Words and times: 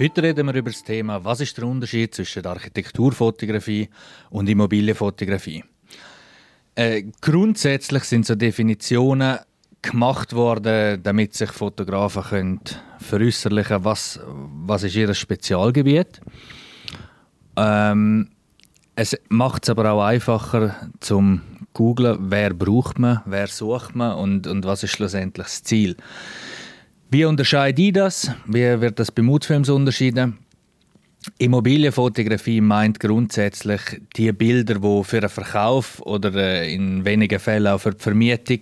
Heute 0.00 0.22
reden 0.22 0.46
wir 0.46 0.54
über 0.54 0.70
das 0.70 0.82
Thema, 0.82 1.22
was 1.22 1.42
ist 1.42 1.58
der 1.58 1.66
Unterschied 1.66 2.14
zwischen 2.14 2.46
Architekturfotografie 2.46 3.90
und 4.30 4.48
Immobilienfotografie. 4.48 5.62
Äh, 6.74 7.02
grundsätzlich 7.20 8.04
sind 8.04 8.24
so 8.24 8.34
Definitionen 8.34 9.40
gemacht 9.82 10.32
worden, 10.32 11.02
damit 11.02 11.34
sich 11.34 11.50
Fotografen 11.50 12.22
können 12.22 12.60
veräußerlichen 12.98 13.84
was, 13.84 14.18
was 14.64 14.84
ist 14.84 14.96
ihr 14.96 15.12
Spezialgebiet. 15.12 16.22
Ähm, 17.56 18.30
es 18.96 19.14
macht 19.28 19.64
es 19.64 19.68
aber 19.68 19.92
auch 19.92 20.02
einfacher 20.02 20.88
zum 21.00 21.42
googlen, 21.74 22.30
wer 22.30 22.54
braucht 22.54 22.98
man, 22.98 23.20
wer 23.26 23.48
sucht 23.48 23.94
man 23.94 24.16
und, 24.16 24.46
und 24.46 24.64
was 24.64 24.82
ist 24.82 24.92
schlussendlich 24.92 25.46
das 25.46 25.62
Ziel. 25.62 25.96
Wie 27.12 27.24
unterscheide 27.24 27.82
ich 27.82 27.92
das? 27.92 28.30
Wie 28.46 28.80
wird 28.80 29.00
das 29.00 29.10
bei 29.10 29.22
Mutfilms 29.22 29.68
unterschieden? 29.68 30.38
Immobilienfotografie 31.38 32.60
meint 32.60 33.00
grundsätzlich 33.00 33.80
die 34.16 34.30
Bilder, 34.30 34.76
die 34.76 35.04
für 35.04 35.18
einen 35.18 35.28
Verkauf 35.28 36.00
oder 36.02 36.32
äh, 36.36 36.72
in 36.72 37.04
wenigen 37.04 37.40
Fällen 37.40 37.66
auch 37.66 37.78
für 37.78 37.90
die 37.90 38.00
Vermietung 38.00 38.60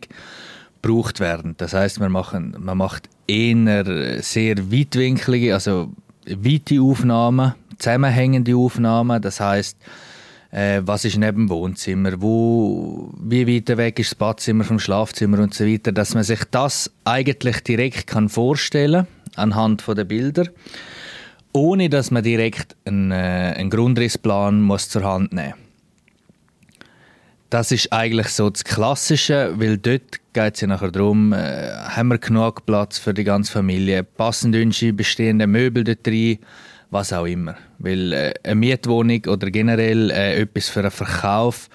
gebraucht 0.81 1.21
werden. 1.21 1.57
Das 1.59 1.75
heißt, 1.75 2.01
man, 2.01 2.11
machen, 2.11 2.57
man 2.59 2.79
macht 2.79 3.11
eher 3.27 4.23
sehr 4.23 4.73
weitwinklige, 4.73 5.53
also 5.53 5.93
weite 6.27 6.81
Aufnahmen, 6.81 7.55
zusammenhängende 7.79 8.57
Aufnahmen. 8.57 9.21
Das 9.21 9.41
heißt, 9.41 9.77
äh, 10.51 10.81
was 10.85 11.05
ist 11.05 11.19
neben 11.19 11.47
dem 11.47 11.51
Wohnzimmer, 11.51 12.21
wo, 12.21 13.13
wie 13.21 13.47
weit 13.47 13.77
weg 13.77 13.99
ist 13.99 14.13
das 14.13 14.15
Badzimmer 14.15 14.65
vom 14.65 14.79
Schlafzimmer 14.79 15.41
und 15.41 15.55
so 15.55 15.67
weiter, 15.67 15.93
dass 15.93 16.15
man 16.15 16.25
sich 16.25 16.45
das 16.51 16.91
eigentlich 17.05 17.63
direkt 17.63 18.07
kann 18.07 18.29
vorstellen 18.29 19.07
anhand 19.37 19.87
der 19.87 20.05
Bilder, 20.05 20.45
ohne 21.53 21.89
dass 21.89 22.11
man 22.11 22.23
direkt 22.23 22.77
einen, 22.85 23.11
äh, 23.11 23.55
einen 23.57 23.71
Grundrissplan 23.71 24.61
muss 24.61 24.89
zur 24.89 25.05
Hand 25.05 25.33
nehmen 25.33 25.55
das 27.51 27.73
ist 27.73 27.93
eigentlich 27.93 28.29
so 28.29 28.51
das 28.51 28.65
Klassische, 28.65 29.55
weil 29.57 29.79
dort 29.79 30.21
geht 30.33 30.55
es 30.55 30.61
ja 30.61 30.67
nachher 30.69 30.91
darum, 30.91 31.33
äh, 31.33 31.71
haben 31.73 32.09
wir 32.09 32.19
genug 32.19 32.67
Platz 32.67 32.99
für 32.99 33.15
die 33.15 33.25
ganze 33.25 33.53
Familie, 33.53 34.05
passen 34.05 34.55
unsere 34.55 34.93
bestehenden 34.93 35.51
Möbel 35.51 35.85
dort 35.85 36.07
rein, 36.07 36.39
was 36.91 37.13
auch 37.13 37.27
immer. 37.27 37.57
Weil 37.79 38.13
äh, 38.13 38.35
eine 38.43 38.55
Mietwohnung 38.55 39.25
oder 39.27 39.51
generell 39.51 40.11
äh, 40.11 40.41
etwas 40.41 40.69
für 40.69 40.81
einen 40.81 40.91
Verkauf 40.91 41.69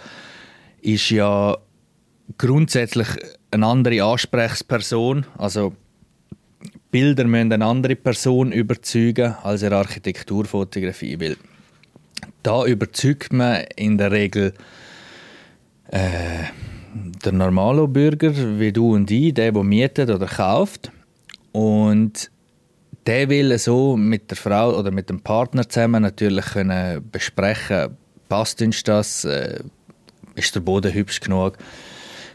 ist 0.82 1.10
ja 1.10 1.58
grundsätzlich 2.38 3.08
eine 3.52 3.66
andere 3.66 4.04
Ansprechperson. 4.04 5.26
Also 5.38 5.74
Bilder 6.92 7.26
müssen 7.26 7.54
eine 7.54 7.66
andere 7.66 7.96
Person 7.96 8.52
überzeugen 8.52 9.36
als 9.44 9.64
eine 9.64 9.78
Architekturfotografie. 9.78 11.20
Weil 11.20 11.38
da 12.42 12.66
überzeugt 12.66 13.34
man 13.34 13.64
in 13.76 13.98
der 13.98 14.12
Regel 14.12 14.54
äh, 15.90 16.44
der 17.24 17.32
normale 17.32 17.88
Bürger, 17.88 18.34
wie 18.60 18.72
du 18.72 18.94
und 18.94 19.10
ich, 19.10 19.34
der, 19.34 19.52
der 19.52 19.64
mietet 19.64 20.10
oder 20.10 20.28
kauft. 20.28 20.92
Und 21.52 22.32
der 23.06 23.30
will 23.30 23.58
so 23.58 23.98
mit 23.98 24.30
der 24.30 24.38
Frau 24.38 24.78
oder 24.78 24.92
mit 24.92 25.10
dem 25.10 25.20
Partner 25.20 25.68
zusammen 25.68 26.04
natürlich 26.04 26.46
können 26.46 27.08
besprechen, 27.12 27.98
passt 28.30 28.62
uns 28.62 28.84
das, 28.84 29.26
äh, 29.26 29.60
ist 30.36 30.56
der 30.56 30.62
Boden 30.62 30.94
hübsch 30.94 31.20
genug, 31.20 31.58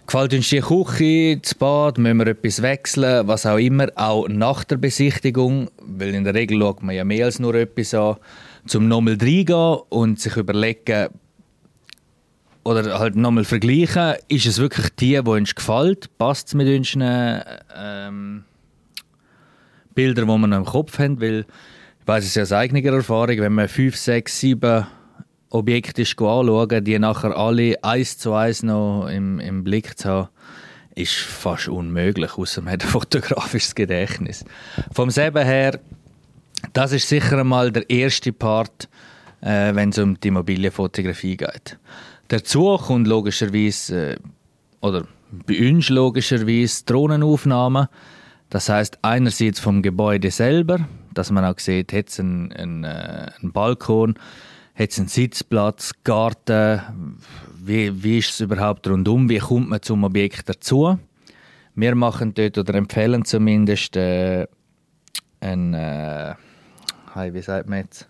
gefällt 0.06 0.34
uns 0.34 0.48
die 0.48 0.60
Küche, 0.60 1.38
das 1.38 1.54
Bad, 1.54 1.98
müssen 1.98 2.18
wir 2.18 2.28
etwas 2.28 2.62
wechseln, 2.62 3.26
was 3.26 3.46
auch 3.46 3.58
immer, 3.58 3.88
auch 3.94 4.28
nach 4.28 4.64
der 4.64 4.76
Besichtigung, 4.76 5.70
weil 5.80 6.14
in 6.14 6.24
der 6.24 6.34
Regel 6.34 6.60
schaut 6.60 6.82
man 6.82 6.94
ja 6.94 7.04
mehr 7.04 7.26
als 7.26 7.38
nur 7.38 7.54
etwas 7.54 7.94
an, 7.94 8.16
zum 8.66 8.88
nochmal 8.88 9.18
reingehen 9.20 9.78
und 9.88 10.20
sich 10.20 10.36
überlegen, 10.36 11.08
oder 12.64 12.98
halt 12.98 13.16
nochmal 13.16 13.44
vergleichen, 13.44 14.14
ist 14.28 14.46
es 14.46 14.58
wirklich 14.58 14.90
die, 14.96 15.20
die 15.22 15.30
uns 15.30 15.54
gefällt, 15.54 16.16
passt 16.18 16.48
es 16.48 16.54
mit 16.54 16.68
unseren 16.68 17.42
ähm, 17.74 18.44
Bilder, 19.98 20.26
die 20.26 20.28
noch 20.28 20.56
im 20.56 20.64
Kopf 20.64 21.00
haben, 21.00 21.20
weil 21.20 21.40
ich 21.40 22.06
weiß 22.06 22.24
es 22.24 22.36
ja 22.36 22.42
aus 22.42 22.52
eigener 22.52 22.84
Erfahrung, 22.84 23.38
wenn 23.38 23.52
man 23.52 23.66
fünf, 23.66 23.96
sechs, 23.96 24.38
sieben 24.38 24.86
Objekte 25.50 26.02
anschauen, 26.02 26.84
die 26.84 26.96
nachher 27.00 27.36
alle 27.36 27.82
eins 27.82 28.16
zu 28.16 28.32
eins 28.32 28.62
noch 28.62 29.08
im, 29.08 29.40
im 29.40 29.64
Blick 29.64 29.98
zu 29.98 30.08
haben, 30.08 30.28
ist 30.94 31.14
fast 31.14 31.66
unmöglich, 31.66 32.38
außer 32.38 32.62
man 32.62 32.74
hat 32.74 32.84
ein 32.84 32.88
fotografisches 32.90 33.74
Gedächtnis. 33.74 34.44
Vom 34.92 35.10
selben 35.10 35.44
her, 35.44 35.80
das 36.72 36.92
ist 36.92 37.08
sicher 37.08 37.36
einmal 37.36 37.72
der 37.72 37.90
erste 37.90 38.32
Part, 38.32 38.88
äh, 39.40 39.74
wenn 39.74 39.88
es 39.88 39.98
um 39.98 40.20
die 40.20 40.28
Immobilienfotografie 40.28 41.38
geht. 41.38 41.76
Dazu 42.28 42.76
kommt 42.76 43.08
logischerweise, 43.08 44.12
äh, 44.12 44.16
oder 44.80 45.08
bei 45.32 45.58
uns 45.68 45.88
logischerweise 45.88 46.84
Drohnenaufnahmen, 46.84 47.88
das 48.50 48.68
heißt 48.68 48.98
einerseits 49.02 49.60
vom 49.60 49.82
Gebäude 49.82 50.30
selber, 50.30 50.80
dass 51.14 51.30
man 51.30 51.44
auch 51.44 51.58
sieht, 51.58 51.92
hat 51.92 52.08
es 52.08 52.20
einen, 52.20 52.52
einen, 52.52 52.84
äh, 52.84 53.30
Balkon, 53.42 54.14
hat 54.74 54.90
es 54.90 54.98
einen 54.98 55.08
Sitzplatz, 55.08 55.92
Garten, 56.04 57.18
wie, 57.60 58.02
wie 58.02 58.18
ist 58.18 58.30
es 58.30 58.40
überhaupt 58.40 58.86
rundum, 58.88 59.28
wie 59.28 59.38
kommt 59.38 59.68
man 59.68 59.82
zum 59.82 60.04
Objekt 60.04 60.48
dazu. 60.48 60.98
Wir 61.74 61.94
machen 61.94 62.34
dort 62.34 62.58
oder 62.58 62.74
empfehlen 62.74 63.24
zumindest 63.24 63.96
äh, 63.96 64.46
ein, 65.40 65.74
äh, 65.74 66.34
wie 67.14 67.42
sagt 67.42 67.68
man 67.68 67.80
jetzt, 67.80 68.08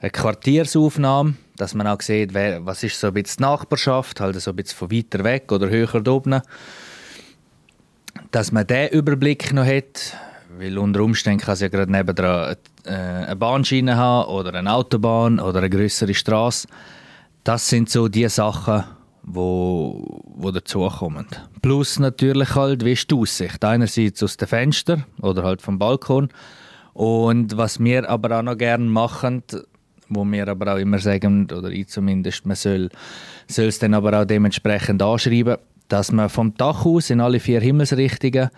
eine 0.00 0.10
Quartiersaufnahme, 0.10 1.34
dass 1.56 1.74
man 1.74 1.86
auch 1.88 2.00
sieht, 2.00 2.32
wer, 2.32 2.64
was 2.64 2.84
ist 2.84 3.00
so 3.00 3.08
ein 3.08 3.14
bisschen 3.14 3.38
die 3.38 3.42
Nachbarschaft, 3.42 4.20
halt 4.20 4.40
so 4.40 4.50
ein 4.50 4.56
bisschen 4.56 4.78
von 4.78 4.92
weiter 4.92 5.24
weg 5.24 5.50
oder 5.50 5.68
höher 5.68 6.06
oben 6.06 6.40
dass 8.30 8.52
man 8.52 8.66
diesen 8.66 8.88
Überblick 8.88 9.52
noch 9.52 9.64
hat, 9.64 10.16
weil 10.58 10.78
unter 10.78 11.00
Umständen 11.00 11.40
kann 11.40 11.54
es 11.54 11.60
ja 11.60 11.68
gerade 11.68 11.90
nebendran 11.90 12.56
äh, 12.84 12.90
eine 12.90 13.36
Bahnschiene 13.36 13.96
haben 13.96 14.28
oder 14.30 14.54
eine 14.54 14.72
Autobahn 14.72 15.40
oder 15.40 15.58
eine 15.58 15.70
größere 15.70 16.14
Straße. 16.14 16.68
Das 17.44 17.68
sind 17.68 17.88
so 17.88 18.08
die 18.08 18.28
Sachen, 18.28 18.84
wo, 19.22 20.22
wo 20.24 20.50
dazukommen. 20.50 21.26
Plus 21.62 21.98
natürlich 21.98 22.54
halt, 22.54 22.84
wie 22.84 22.92
ist 22.92 23.10
die 23.10 23.14
Aussicht? 23.14 23.64
Einerseits 23.64 24.22
aus 24.22 24.36
dem 24.36 24.48
Fenster 24.48 25.06
oder 25.20 25.44
halt 25.44 25.62
vom 25.62 25.78
Balkon. 25.78 26.28
Und 26.94 27.56
was 27.56 27.78
wir 27.78 28.08
aber 28.08 28.38
auch 28.38 28.42
noch 28.42 28.58
gerne 28.58 28.84
machen, 28.84 29.42
wo 30.08 30.24
wir 30.24 30.48
aber 30.48 30.74
auch 30.74 30.78
immer 30.78 30.98
sagen, 30.98 31.44
oder 31.44 31.70
ich 31.70 31.88
zumindest, 31.88 32.46
man 32.46 32.56
soll, 32.56 32.88
soll 33.46 33.66
es 33.66 33.78
dann 33.78 33.94
aber 33.94 34.20
auch 34.20 34.24
dementsprechend 34.24 35.02
anschreiben, 35.02 35.58
dass 35.88 36.12
man 36.12 36.28
vom 36.28 36.54
Dach 36.54 36.84
aus 36.84 37.10
in 37.10 37.20
alle 37.20 37.40
vier 37.40 37.60
Himmelsrichtungen, 37.60 38.50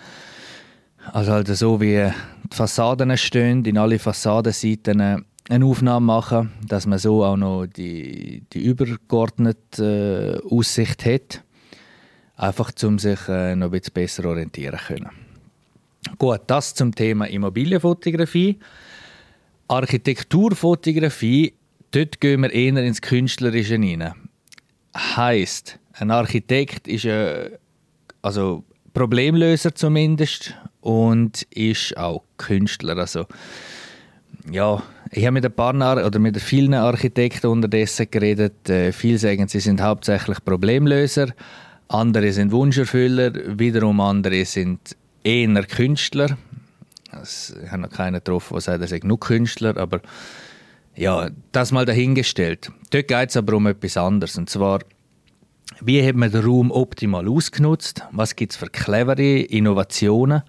also 1.12 1.32
halt 1.32 1.48
so 1.48 1.80
wie 1.80 2.10
die 2.50 2.54
Fassaden 2.54 3.16
stehen, 3.16 3.64
in 3.64 3.78
alle 3.78 3.98
Fassadenseiten 3.98 5.24
eine 5.48 5.64
Aufnahme 5.64 6.06
machen, 6.06 6.52
dass 6.66 6.86
man 6.86 6.98
so 6.98 7.24
auch 7.24 7.36
noch 7.36 7.66
die, 7.66 8.44
die 8.52 8.64
übergeordnete 8.64 10.42
äh, 10.44 10.54
Aussicht 10.54 11.04
hat, 11.04 11.42
einfach 12.36 12.70
um 12.84 12.98
sich 12.98 13.18
äh, 13.28 13.56
noch 13.56 13.66
ein 13.66 13.70
bisschen 13.72 13.94
besser 13.94 14.24
orientieren 14.26 14.78
können. 14.86 15.10
Gut, 16.18 16.42
das 16.46 16.74
zum 16.74 16.94
Thema 16.94 17.26
Immobilienfotografie. 17.26 18.58
Architekturfotografie, 19.68 21.54
dort 21.90 22.20
gehen 22.20 22.42
wir 22.42 22.52
eher 22.52 22.76
ins 22.76 23.00
Künstlerische 23.00 23.74
hinein. 23.74 24.14
Heißt, 24.96 25.79
ein 25.92 26.10
Architekt 26.10 26.88
ist 26.88 27.06
ein 27.06 27.50
also 28.22 28.64
Problemlöser 28.92 29.74
zumindest 29.74 30.54
und 30.80 31.42
ist 31.50 31.96
auch 31.96 32.24
Künstler. 32.36 32.96
Also, 32.96 33.26
ja, 34.50 34.82
ich 35.10 35.24
habe 35.24 35.32
mit 35.32 35.44
ein 35.44 35.52
paar 35.52 35.74
oder 35.74 36.18
mit 36.18 36.40
vielen 36.40 36.74
Architekten 36.74 37.46
unterdessen 37.48 38.06
geredet. 38.10 38.68
Äh, 38.68 38.92
viele 38.92 39.18
sagen, 39.18 39.48
sie 39.48 39.60
sind 39.60 39.80
hauptsächlich 39.80 40.44
Problemlöser, 40.44 41.28
andere 41.88 42.32
sind 42.32 42.52
Wunscherfüller, 42.52 43.32
wiederum 43.58 44.00
andere 44.00 44.44
sind 44.44 44.96
eher 45.22 45.64
Künstler. 45.64 46.36
Also, 47.10 47.54
ich 47.62 47.70
habe 47.70 47.82
noch 47.82 47.90
keinen 47.90 48.14
getroffen, 48.14 48.54
der 48.54 48.60
sagt, 48.60 48.80
er 48.82 48.88
sei 48.88 49.00
nur 49.02 49.20
Künstler, 49.20 49.76
aber 49.76 50.00
ja, 50.94 51.30
das 51.52 51.72
mal 51.72 51.86
dahingestellt. 51.86 52.70
Dort 52.90 53.08
geht 53.08 53.30
es 53.30 53.36
aber 53.36 53.54
um 53.54 53.66
etwas 53.66 53.96
anderes. 53.96 54.36
Und 54.36 54.50
zwar, 54.50 54.80
wie 55.80 56.06
hat 56.06 56.16
man 56.16 56.30
den 56.30 56.44
Raum 56.44 56.70
optimal 56.70 57.28
ausgenutzt? 57.28 58.02
Was 58.12 58.36
gibt 58.36 58.52
es 58.52 58.58
für 58.58 58.66
clevere 58.66 59.40
Innovationen? 59.40 60.42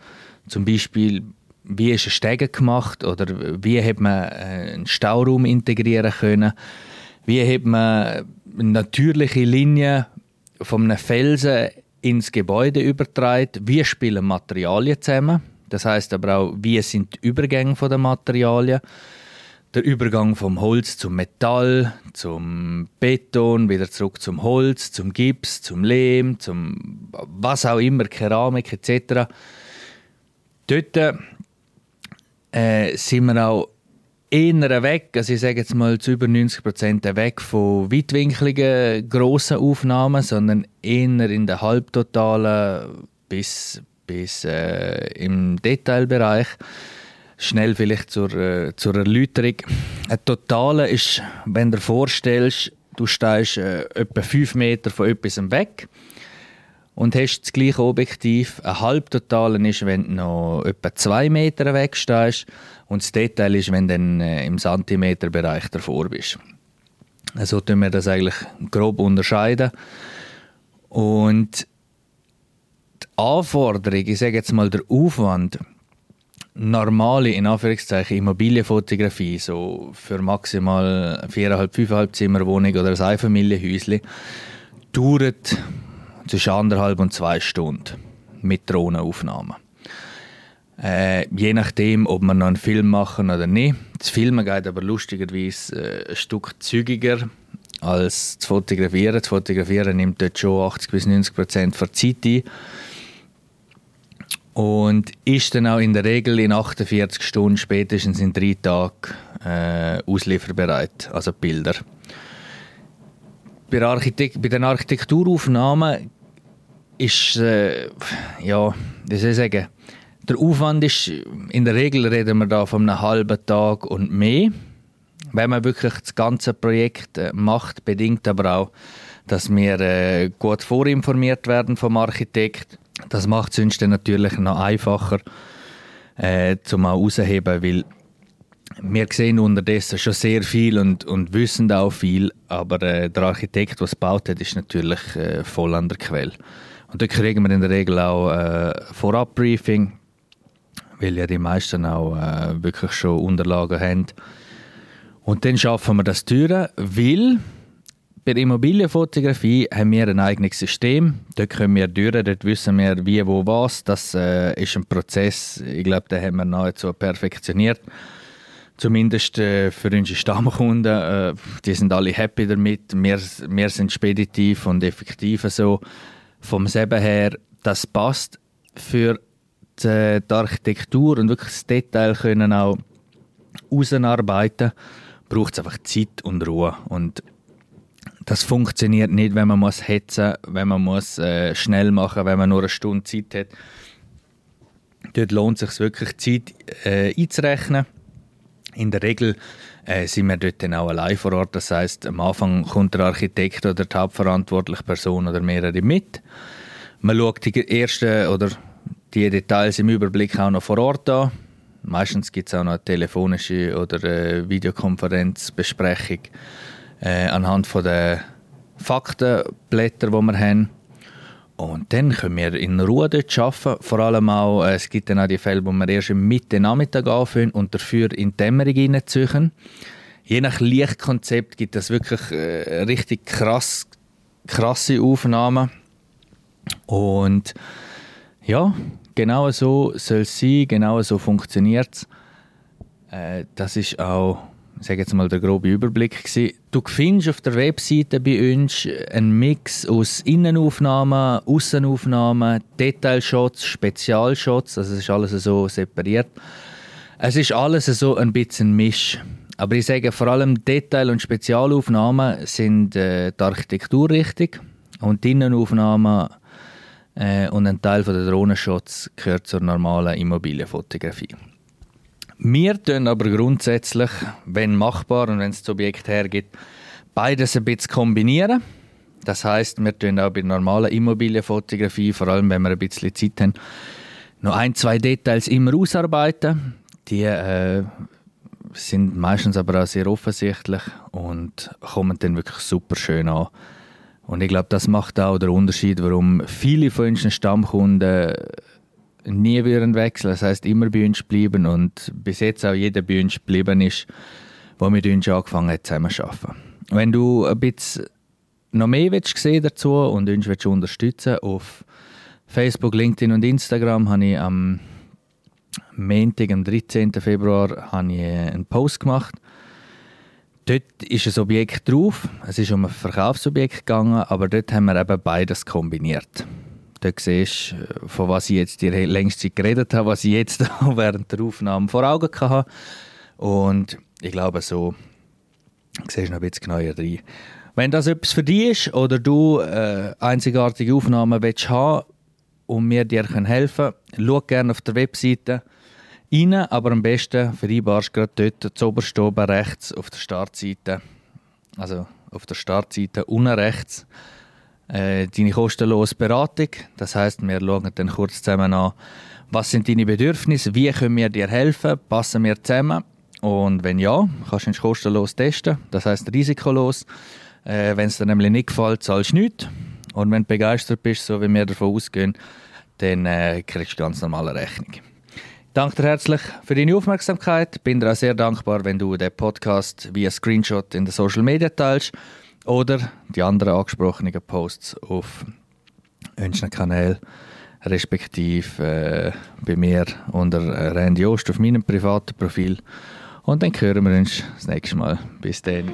Zum 0.48 0.66
Beispiel, 0.66 1.24
wie 1.64 1.92
ist 1.92 2.08
ein 2.08 2.12
Stege 2.12 2.50
gemacht? 2.50 3.04
Oder 3.04 3.64
wie 3.64 3.82
hat 3.82 4.00
man 4.00 4.24
äh, 4.24 4.74
einen 4.74 4.88
Stauraum 4.88 5.46
integrieren 5.46 6.12
können? 6.12 6.54
Wie 7.26 7.42
hat 7.42 7.64
man 7.64 8.26
natürliche 8.56 9.44
Linien 9.44 10.06
von 10.62 10.84
einem 10.84 10.98
Felsen 10.98 11.70
ins 12.02 12.32
Gebäude 12.32 12.82
übertragen? 12.82 13.62
Wie 13.62 13.84
spielen 13.86 14.26
Materialien 14.26 15.02
zusammen? 15.02 15.42
Das 15.70 15.86
heißt 15.86 16.14
aber 16.14 16.38
auch, 16.38 16.54
wie 16.58 16.82
sind 16.82 17.14
die 17.14 17.28
Übergänge 17.28 17.76
der 17.76 17.98
Materialien 17.98 18.82
der 19.74 19.86
Übergang 19.86 20.36
vom 20.36 20.60
Holz 20.60 20.98
zum 20.98 21.16
Metall, 21.16 21.94
zum 22.14 22.90
Beton, 23.00 23.70
wieder 23.70 23.90
zurück 23.90 24.22
zum 24.22 24.44
Holz, 24.44 24.92
zum 24.92 25.14
Gips, 25.14 25.62
zum 25.62 25.84
Lehm, 25.84 26.40
zum 26.40 27.10
was 27.12 27.66
auch 27.66 27.80
immer, 27.80 28.04
Keramik 28.06 28.74
etc. 28.74 29.32
Dort 30.68 30.98
äh, 32.52 32.98
sind 32.98 33.26
wir 33.26 33.48
auch 33.48 33.70
eher 34.30 34.84
weg, 34.84 35.10
also 35.16 35.34
ich 35.34 35.40
sage 35.40 35.60
jetzt 35.60 35.76
mal 35.76 35.98
zu 36.00 36.12
über 36.12 36.28
90 36.28 36.64
Prozent 36.64 37.16
weg 37.16 37.42
von 37.42 37.92
weitwinkligen 37.92 39.08
grossen 39.10 39.58
Aufnahmen, 39.58 40.22
sondern 40.22 40.68
eher 40.82 41.30
in 41.30 41.48
der 41.48 41.62
halbtotalen 41.62 43.08
bis, 43.30 43.82
bis 44.06 44.44
äh, 44.44 45.08
im 45.16 45.62
Detailbereich. 45.62 46.48
Schnell 47.42 47.74
vielleicht 47.74 48.12
zur, 48.12 48.32
äh, 48.36 48.76
zur 48.76 48.96
Erläuterung. 48.96 49.56
Ein 50.10 50.20
Totale 50.26 50.88
ist, 50.88 51.24
wenn 51.46 51.72
du 51.72 51.78
dir 51.78 51.82
vorstellst, 51.82 52.72
du 52.98 53.08
stehst 53.08 53.58
äh, 53.58 53.86
etwa 53.96 54.22
5 54.22 54.54
Meter 54.54 54.92
von 54.92 55.10
etwas 55.10 55.38
weg 55.50 55.88
und 56.94 57.16
hast 57.16 57.42
das 57.42 57.52
gleiche 57.52 57.82
Objektiv. 57.82 58.62
Ein 58.64 58.80
Halbtotalen 58.80 59.66
ist, 59.66 59.84
wenn 59.88 60.04
du 60.04 60.12
noch 60.12 60.66
etwa 60.66 60.94
2 60.94 61.32
Meter 61.32 61.74
weg 61.74 61.98
stehst 61.98 62.46
und 62.86 63.02
das 63.02 63.12
Detail 63.12 63.56
ist, 63.56 63.72
wenn 63.72 63.88
du 63.88 63.96
dann 63.96 64.22
äh, 64.22 64.46
im 64.46 64.60
Zentimeterbereich 64.60 65.68
davor 65.70 66.10
bist. 66.10 66.38
So 67.34 67.40
also 67.40 67.62
tun 67.62 67.80
wir 67.80 67.90
das 67.90 68.08
eigentlich 68.08 68.36
grob 68.70 69.00
unterscheiden. 69.00 69.72
Und 70.90 71.68
die 73.02 73.08
Anforderung, 73.18 74.06
ich 74.06 74.20
sage 74.20 74.36
jetzt 74.36 74.54
mal 74.54 74.70
der 74.70 74.82
Aufwand, 74.90 75.58
normale, 76.54 77.30
in 77.30 77.48
Anführungszeichen, 77.48 78.18
Immobilienfotografie, 78.18 79.40
so 79.40 79.92
für 79.94 80.22
maximal 80.22 81.28
4,5, 81.32 81.88
5,5 81.88 82.12
Zimmer 82.14 82.46
Wohnung 82.46 82.72
oder 82.72 82.90
ein 82.90 83.02
Einfamilienhäuschen, 83.02 84.02
dauert 84.92 85.58
zwischen 86.28 86.52
anderthalb 86.52 87.00
und 87.00 87.14
zwei 87.14 87.40
Stunden 87.40 87.96
mit 88.42 88.70
Drohnenaufnahmen. 88.70 89.56
Äh, 90.82 91.28
je 91.36 91.54
nachdem, 91.54 92.08
ob 92.08 92.22
wir 92.24 92.34
noch 92.34 92.48
einen 92.48 92.56
Film 92.56 92.90
machen 92.90 93.30
oder 93.30 93.46
nicht. 93.46 93.76
Das 94.00 94.10
Filmen 94.10 94.44
geht 94.46 94.66
aber 94.66 94.82
lustigerweise 94.82 95.76
äh, 95.76 96.10
ein 96.10 96.16
Stück 96.16 96.56
zügiger 96.60 97.30
als 97.82 98.38
das 98.40 98.48
Fotografieren. 98.48 99.20
Das 99.20 99.28
Fotografieren 99.28 99.98
nimmt 99.98 100.22
dort 100.22 100.40
schon 100.40 100.66
80 100.66 100.92
bis 100.92 101.06
90 101.06 101.36
Prozent 101.36 101.80
der 101.80 101.94
Zeit 101.94 102.26
ein 102.26 102.44
und 104.54 105.12
ist 105.24 105.56
dann 105.56 105.68
auch 105.68 105.80
in 105.80 105.94
der 105.94 106.04
Regel 106.04 106.40
in 106.40 106.52
48 106.52 107.24
Stunden, 107.24 107.58
spätestens 107.58 108.20
in 108.20 108.34
drei 108.34 108.58
Tagen 108.62 108.94
äh, 109.46 110.02
auslieferbereit, 110.06 111.10
also 111.14 111.32
Bilder. 111.32 111.76
Bei, 113.70 113.82
Architekt 113.82 114.42
bei 114.42 114.50
den 114.50 114.64
Architekturaufnahmen 114.64 116.10
ist, 116.98 117.38
äh, 117.38 117.90
ja, 118.44 118.74
wie 119.08 119.16
soll 119.16 119.30
ich 119.30 119.38
sagen, 119.38 119.68
der 120.24 120.38
Aufwand 120.38 120.84
ist, 120.84 121.12
in 121.50 121.66
der 121.66 121.74
Regel 121.74 122.06
reden 122.06 122.38
wir 122.38 122.46
da 122.46 122.66
von 122.66 122.88
einem 122.88 123.02
halben 123.02 123.46
Tag 123.46 123.86
und 123.86 124.12
mehr. 124.12 124.50
Wenn 125.34 125.50
man 125.50 125.64
wirklich 125.64 125.94
das 125.94 126.14
ganze 126.14 126.54
Projekt 126.54 127.18
äh, 127.18 127.32
macht, 127.34 127.86
bedingt 127.86 128.28
aber 128.28 128.56
auch, 128.56 128.72
dass 129.28 129.50
wir 129.50 129.80
äh, 129.80 130.30
gut 130.38 130.62
vorinformiert 130.62 131.48
werden 131.48 131.78
vom 131.78 131.96
Architekt 131.98 132.78
das 133.12 133.28
macht 133.28 133.52
es 133.52 133.58
sonst 133.58 133.82
natürlich 133.82 134.38
noch 134.38 134.60
einfacher, 134.60 135.20
äh, 136.16 136.58
zum 136.64 136.86
auch 136.86 137.02
rausheben, 137.02 137.62
weil 137.62 137.84
wir 138.82 139.08
sehen 139.12 139.38
unterdessen 139.38 140.00
schon 140.00 140.14
sehr 140.14 140.44
viel 140.44 140.80
und, 140.80 141.04
und 141.04 141.34
wissen 141.34 141.72
auch 141.72 141.92
viel, 141.92 142.32
aber 142.48 142.82
äh, 142.82 143.10
der 143.10 143.24
Architekt, 143.24 143.80
der 143.80 143.86
es 143.86 143.92
gebaut 143.92 144.30
hat, 144.30 144.40
ist 144.40 144.56
natürlich 144.56 145.16
äh, 145.16 145.44
voll 145.44 145.76
an 145.76 145.90
der 145.90 145.98
Quelle. 145.98 146.32
Und 146.88 147.02
da 147.02 147.08
kriegen 147.08 147.44
wir 147.44 147.52
in 147.52 147.62
der 147.62 147.70
Regel 147.70 148.00
auch 148.00 148.32
äh, 148.32 148.74
Vorab-Briefing, 148.94 149.94
weil 151.00 151.18
ja 151.18 151.28
die 151.28 151.38
meisten 151.38 151.86
auch 151.86 152.16
äh, 152.16 152.64
wirklich 152.64 152.92
schon 152.94 153.20
Unterlagen 153.20 153.80
haben. 153.80 154.06
Und 155.24 155.44
dann 155.44 155.58
schaffen 155.58 155.98
wir 155.98 156.04
das 156.04 156.24
Türen, 156.26 156.68
weil 156.78 157.40
bei 158.24 158.34
der 158.34 158.44
Immobilienfotografie 158.44 159.68
haben 159.74 159.92
wir 159.92 160.08
ein 160.08 160.20
eigenes 160.20 160.60
System. 160.60 161.22
Dort 161.36 161.50
können 161.50 161.76
wir 161.76 161.88
durch, 161.88 162.12
dort 162.12 162.46
wissen 162.46 162.78
wir, 162.78 163.04
wie, 163.06 163.26
wo, 163.26 163.46
was. 163.46 163.84
Das 163.84 164.14
äh, 164.14 164.54
ist 164.62 164.76
ein 164.76 164.86
Prozess, 164.86 165.62
ich 165.62 165.84
glaube, 165.84 166.08
den 166.10 166.22
haben 166.22 166.36
wir 166.36 166.46
nahezu 166.46 166.94
perfektioniert. 166.94 167.82
Zumindest 168.78 169.40
äh, 169.40 169.72
für 169.72 169.90
unsere 169.90 170.18
Stammkunden. 170.18 170.92
Äh, 170.92 171.34
die 171.66 171.74
sind 171.74 171.92
alle 171.94 172.12
happy 172.12 172.46
damit. 172.46 172.94
Wir, 172.94 173.20
wir 173.50 173.70
sind 173.70 173.92
speditiv 173.92 174.68
und 174.68 174.84
effektiv 174.84 175.42
so. 175.50 175.82
Vom 176.40 176.68
Seben 176.68 177.02
her, 177.02 177.32
das 177.64 177.88
passt. 177.88 178.40
Für 178.76 179.20
die, 179.80 180.20
die 180.28 180.34
Architektur 180.34 181.18
und 181.18 181.28
wirklich 181.28 181.50
das 181.50 181.66
Detail 181.66 182.14
können 182.14 182.54
auch 182.54 182.78
ausarbeiten, 183.70 184.72
braucht 185.28 185.54
es 185.54 185.60
einfach 185.60 185.78
Zeit 185.84 186.22
und 186.24 186.48
Ruhe. 186.48 186.76
Und 186.88 187.24
das 188.32 188.44
funktioniert 188.44 189.12
nicht, 189.12 189.36
wenn 189.36 189.50
man 189.50 189.60
muss 189.60 189.86
hetzen, 189.90 190.36
wenn 190.48 190.70
man 190.70 190.82
muss 190.82 191.20
äh, 191.20 191.54
schnell 191.54 191.92
machen, 191.92 192.24
wenn 192.24 192.38
man 192.38 192.48
nur 192.48 192.60
eine 192.60 192.70
Stunde 192.70 193.04
Zeit 193.04 193.36
hat. 193.36 193.48
Dort 195.12 195.34
lohnt 195.34 195.62
es 195.62 195.72
sich 195.72 195.80
wirklich 195.82 196.16
Zeit 196.16 196.54
äh, 196.86 197.14
einzurechnen. 197.14 197.86
In 198.74 198.90
der 198.90 199.04
Regel 199.04 199.36
äh, 199.86 200.08
sind 200.08 200.28
wir 200.28 200.38
dort 200.38 200.64
dann 200.64 200.74
auch 200.76 200.88
allein 200.88 201.18
vor 201.18 201.34
Ort. 201.34 201.58
Das 201.58 201.72
heißt, 201.72 202.06
am 202.06 202.22
Anfang 202.22 202.64
kommt 202.64 202.94
der 202.94 203.02
Architekt 203.02 203.66
oder 203.66 203.84
die 203.84 203.98
hauptverantwortliche 203.98 204.84
Person 204.84 205.28
oder 205.28 205.42
mehrere 205.42 205.82
mit. 205.82 206.22
Man 207.02 207.18
schaut 207.18 207.44
die 207.44 207.82
ersten 207.82 208.28
oder 208.28 208.48
die 209.14 209.30
Details 209.30 209.78
im 209.80 209.90
Überblick 209.90 210.40
auch 210.40 210.52
noch 210.52 210.64
vor 210.64 210.78
Ort 210.78 211.10
an. 211.10 211.34
Meistens 211.84 212.32
gibt 212.32 212.48
es 212.48 212.54
auch 212.54 212.64
noch 212.64 212.72
eine 212.72 212.86
telefonische 212.86 213.78
oder 213.78 214.02
eine 214.02 214.48
Videokonferenzbesprechung 214.48 216.20
äh, 217.02 217.28
anhand 217.28 217.68
von 217.68 217.84
der 217.84 218.22
Faktenblätter, 218.78 220.08
die 220.08 220.14
wir 220.14 220.40
haben. 220.40 220.70
Und 221.58 221.94
dann 221.94 222.12
können 222.12 222.38
wir 222.38 222.54
in 222.56 222.80
Ruhe 222.80 223.08
dort 223.10 223.38
arbeiten. 223.38 223.84
Vor 223.84 224.00
allem 224.00 224.30
auch, 224.30 224.64
äh, 224.64 224.76
es 224.76 224.90
gibt 224.90 225.10
dann 225.10 225.20
auch 225.20 225.28
die 225.28 225.38
Fälle, 225.38 225.64
wo 225.64 225.72
wir 225.72 225.90
erst 225.90 226.10
im 226.10 226.28
Mitte 226.28 226.60
Nachmittag 226.60 227.08
anfangen 227.08 227.52
und 227.52 227.74
dafür 227.74 228.12
in 228.18 228.32
die 228.32 228.38
Dämmerung 228.38 228.76
reinziehen. 228.76 229.52
Je 230.24 230.42
nach 230.42 230.60
Lichtkonzept 230.60 231.58
gibt 231.58 231.76
es 231.76 231.90
wirklich 231.90 232.32
äh, 232.32 232.84
richtig 232.84 233.26
krass, 233.26 233.88
krasse 234.48 235.02
Aufnahmen. 235.02 235.70
Und 236.86 237.54
ja, 238.44 238.74
genau 239.16 239.52
so 239.52 239.94
soll 239.96 240.22
es 240.22 240.40
sein, 240.40 240.68
genau 240.68 241.02
so 241.02 241.18
funktioniert 241.18 241.90
es. 241.94 242.08
Äh, 243.12 243.46
das 243.56 243.78
ist 243.78 244.00
auch 244.00 244.51
sage 244.86 245.02
jetzt 245.02 245.14
mal 245.14 245.28
der 245.28 245.40
grobe 245.40 245.70
Überblick 245.70 246.24
gewesen. 246.24 246.56
Du 246.72 246.82
findest 246.86 247.30
auf 247.30 247.42
der 247.42 247.56
Webseite 247.56 248.20
bei 248.20 248.54
uns 248.54 248.88
einen 249.12 249.32
Mix 249.32 249.86
aus 249.88 250.22
Innenaufnahmen, 250.22 251.40
Außenaufnahmen, 251.46 252.64
Detailshots, 252.80 253.66
Spezialshots, 253.66 254.78
also 254.78 254.94
es 254.94 255.00
ist 255.00 255.10
alles 255.10 255.32
so 255.32 255.68
separiert. 255.68 256.28
Es 257.18 257.36
ist 257.36 257.52
alles 257.52 257.86
so 257.86 258.16
ein 258.16 258.34
bisschen 258.34 258.76
Misch. 258.76 259.20
Aber 259.58 259.76
ich 259.76 259.86
sage 259.86 260.12
vor 260.12 260.28
allem 260.28 260.66
Detail- 260.66 261.12
und 261.12 261.22
Spezialaufnahmen 261.22 262.48
sind 262.48 262.96
äh, 262.96 263.32
die 263.32 263.44
Architektur 263.44 264.10
richtig 264.10 264.60
und 265.02 265.24
die 265.24 265.32
Innenaufnahmen 265.32 266.30
äh, 267.14 267.48
und 267.50 267.68
ein 267.68 267.80
Teil 267.80 268.04
der 268.04 268.26
Drohnenshots 268.26 269.12
gehört 269.16 269.46
zur 269.46 269.60
normalen 269.60 270.18
Immobilienfotografie. 270.18 271.36
Wir 272.44 272.82
tun 272.82 273.08
aber 273.08 273.30
grundsätzlich, 273.30 274.10
wenn 274.46 274.76
machbar 274.76 275.30
und 275.30 275.38
wenn 275.38 275.52
es 275.52 275.62
das 275.62 275.70
Objekt 275.70 276.08
hergibt, 276.08 276.58
beides 277.14 277.56
ein 277.56 277.64
bisschen 277.64 277.92
kombinieren. 277.92 278.64
Das 279.24 279.46
heißt, 279.46 279.80
wir 279.80 279.98
tun 279.98 280.20
auch 280.20 280.32
bei 280.32 280.42
normaler 280.42 280.92
Immobilienfotografie, 280.92 282.14
vor 282.14 282.30
allem 282.30 282.50
wenn 282.50 282.64
wir 282.64 282.72
ein 282.72 282.80
bisschen 282.80 283.14
Zeit 283.14 283.40
haben, 283.40 283.54
noch 284.42 284.56
ein, 284.56 284.74
zwei 284.74 284.98
Details 284.98 285.48
immer 285.48 285.76
ausarbeiten. 285.76 286.74
Die 287.10 287.22
äh, 287.22 287.84
sind 288.74 289.16
meistens 289.16 289.56
aber 289.56 289.84
auch 289.84 289.88
sehr 289.88 290.08
offensichtlich 290.08 290.82
und 291.12 291.70
kommen 291.80 292.18
dann 292.18 292.36
wirklich 292.36 292.58
super 292.58 292.96
schön 292.96 293.30
an. 293.30 293.50
Und 294.26 294.42
ich 294.42 294.50
glaube, 294.50 294.68
das 294.70 294.88
macht 294.88 295.20
auch 295.20 295.38
den 295.38 295.50
Unterschied, 295.50 296.02
warum 296.02 296.42
viele 296.48 296.90
von 296.90 297.10
unseren 297.10 297.30
Stammkunden 297.30 298.34
nie 299.26 299.64
würden 299.64 299.94
wechseln. 299.94 300.32
Das 300.32 300.42
heißt 300.42 300.66
immer 300.66 300.90
bei 300.90 301.06
uns 301.06 301.24
bleiben 301.24 301.66
und 301.66 302.12
bis 302.14 302.40
jetzt 302.40 302.66
auch 302.66 302.74
jeder 302.74 303.02
bei 303.02 303.22
uns 303.22 303.36
geblieben 303.36 303.82
ist, 303.82 304.08
wo 304.80 304.90
mit 304.90 305.06
uns 305.06 305.28
angefangen 305.28 305.70
hat 305.70 305.86
zusammen 305.86 306.12
zu 306.12 306.24
arbeiten. 306.24 306.56
Wenn 306.90 307.12
du 307.12 307.46
ein 307.46 307.60
bisschen 307.60 308.06
noch 308.72 308.88
mehr 308.88 309.12
willst 309.12 309.38
sehen 309.38 309.64
dazu 309.64 309.94
und 309.94 310.30
uns 310.30 310.48
willst 310.48 310.66
unterstützen 310.66 311.38
auf 311.40 311.84
Facebook, 312.48 312.96
LinkedIn 312.96 313.32
und 313.32 313.44
Instagram 313.44 314.10
habe 314.10 314.26
ich 314.26 314.40
am 314.40 314.80
Montag, 315.96 316.52
am 316.52 316.64
13. 316.64 317.14
Februar, 317.14 317.92
habe 317.92 318.12
ich 318.12 318.22
einen 318.22 318.66
Post 318.66 319.00
gemacht. 319.02 319.36
Dort 320.66 321.04
ist 321.04 321.28
ein 321.28 321.42
Objekt 321.42 321.90
drauf. 321.90 322.28
Es 322.48 322.60
ist 322.60 322.72
um 322.72 322.86
ein 322.86 322.92
Verkaufsobjekt 322.92 323.86
gegangen, 323.86 324.16
aber 324.16 324.48
dort 324.48 324.72
haben 324.72 324.86
wir 324.86 325.00
eben 325.00 325.22
beides 325.22 325.66
kombiniert. 325.66 326.46
Dort 327.02 327.20
siehst 327.20 327.74
du, 327.74 328.08
von 328.08 328.30
was 328.30 328.50
ich 328.50 328.58
jetzt 328.58 328.82
die 328.82 328.90
längste 328.90 329.42
Zeit 329.42 329.56
geredet 329.56 329.94
habe, 329.94 330.10
was 330.10 330.24
ich 330.24 330.34
jetzt 330.34 330.62
während 330.82 331.32
der 331.32 331.42
Aufnahme 331.42 331.88
vor 331.88 332.04
Augen 332.04 332.30
hatte. 332.40 332.70
Und 333.38 333.98
ich 334.22 334.32
glaube, 334.32 334.62
so 334.62 334.94
siehst 336.08 336.30
du 336.30 336.34
noch 336.34 336.42
ein 336.42 336.50
bisschen 336.50 336.72
genauer 336.72 336.98
rein. 336.98 337.20
Wenn 337.76 337.90
das 337.90 338.06
etwas 338.06 338.34
für 338.34 338.44
dich 338.44 338.88
ist 338.88 338.94
oder 338.94 339.18
du 339.18 339.60
äh, 339.60 340.14
einzigartige 340.20 340.94
Aufnahmen 340.94 341.42
willst 341.42 341.70
haben 341.70 342.06
und 342.68 342.88
mir 342.88 343.04
dir 343.04 343.24
helfen 343.24 343.94
können, 344.12 344.28
schau 344.28 344.42
gerne 344.42 344.72
auf 344.72 344.82
der 344.82 344.96
Webseite 344.96 345.64
rein, 346.32 346.54
aber 346.54 346.92
am 346.92 347.02
besten 347.02 347.54
vereinbarst 347.54 348.10
du 348.10 348.12
gerade 348.28 348.52
dort 348.60 348.78
zu 348.78 348.88
oberst 348.88 349.18
oben 349.18 349.46
rechts 349.46 349.92
auf 349.92 350.12
der 350.12 350.20
Startseite, 350.20 351.02
also 351.78 352.06
auf 352.30 352.46
der 352.46 352.56
Startseite 352.56 353.26
unten 353.26 353.48
rechts, 353.48 354.06
äh, 354.92 355.28
deine 355.28 355.52
kostenlose 355.52 356.16
Beratung. 356.16 356.70
Das 356.98 357.16
heißt, 357.16 357.42
wir 357.42 357.60
schauen 357.60 357.92
dann 357.96 358.08
kurz 358.10 358.42
zusammen 358.42 358.74
an, 358.74 358.94
was 359.50 359.72
sind 359.72 359.88
deine 359.88 360.06
Bedürfnisse, 360.06 360.76
wie 360.76 360.92
können 360.92 361.18
wir 361.18 361.30
dir 361.30 361.48
helfen, 361.48 362.00
passen 362.10 362.44
wir 362.44 362.62
zusammen 362.62 363.04
und 363.42 363.84
wenn 363.84 364.00
ja, 364.00 364.28
kannst 364.50 364.68
du 364.68 364.72
ihn 364.72 364.76
kostenlos 364.76 365.36
testen, 365.36 365.78
das 365.92 366.06
heißt 366.06 366.32
risikolos. 366.34 367.06
Äh, 367.64 367.96
wenn 367.96 368.08
es 368.08 368.18
dir 368.18 368.26
nämlich 368.26 368.50
nicht 368.50 368.68
gefällt, 368.68 369.04
zahlst 369.04 369.32
du 369.32 369.38
nichts. 369.38 369.68
Und 370.14 370.32
wenn 370.32 370.44
du 370.44 370.48
begeistert 370.48 371.04
bist, 371.04 371.26
so 371.26 371.42
wie 371.42 371.48
wir 371.48 371.66
davon 371.66 371.96
ausgehen, 371.96 372.38
dann 372.98 373.26
äh, 373.26 373.64
kriegst 373.64 373.94
du 373.94 374.04
ganz 374.04 374.22
normale 374.22 374.54
Rechnung. 374.54 374.92
Danke 375.74 375.96
dir 375.98 376.10
herzlich 376.10 376.42
für 376.64 376.76
deine 376.76 376.96
Aufmerksamkeit. 376.96 377.84
Bin 377.84 378.00
dir 378.00 378.12
auch 378.12 378.16
sehr 378.16 378.34
dankbar, 378.34 378.84
wenn 378.84 379.00
du 379.00 379.16
den 379.16 379.32
Podcast 379.32 380.10
via 380.14 380.30
Screenshot 380.30 380.94
in 380.96 381.06
den 381.06 381.12
Social 381.12 381.44
Media 381.44 381.70
teilst 381.70 382.12
oder 382.66 383.12
die 383.30 383.44
anderen 383.44 383.74
angesprochenen 383.74 384.34
Posts 384.34 384.98
auf 385.04 385.46
unseren 386.38 386.70
Kanal 386.70 387.20
respektive 387.84 388.84
äh, 388.84 389.32
bei 389.66 389.76
mir 389.76 390.06
unter 390.32 390.96
Randy 390.96 391.26
Ost 391.26 391.50
auf 391.50 391.60
meinem 391.60 391.84
privaten 391.84 392.36
Profil. 392.36 392.78
Und 393.44 393.64
dann 393.64 393.72
hören 393.72 394.06
wir 394.06 394.18
uns 394.18 394.44
das 394.56 394.68
nächste 394.68 394.98
Mal. 394.98 395.20
Bis 395.42 395.62
dann. 395.62 395.94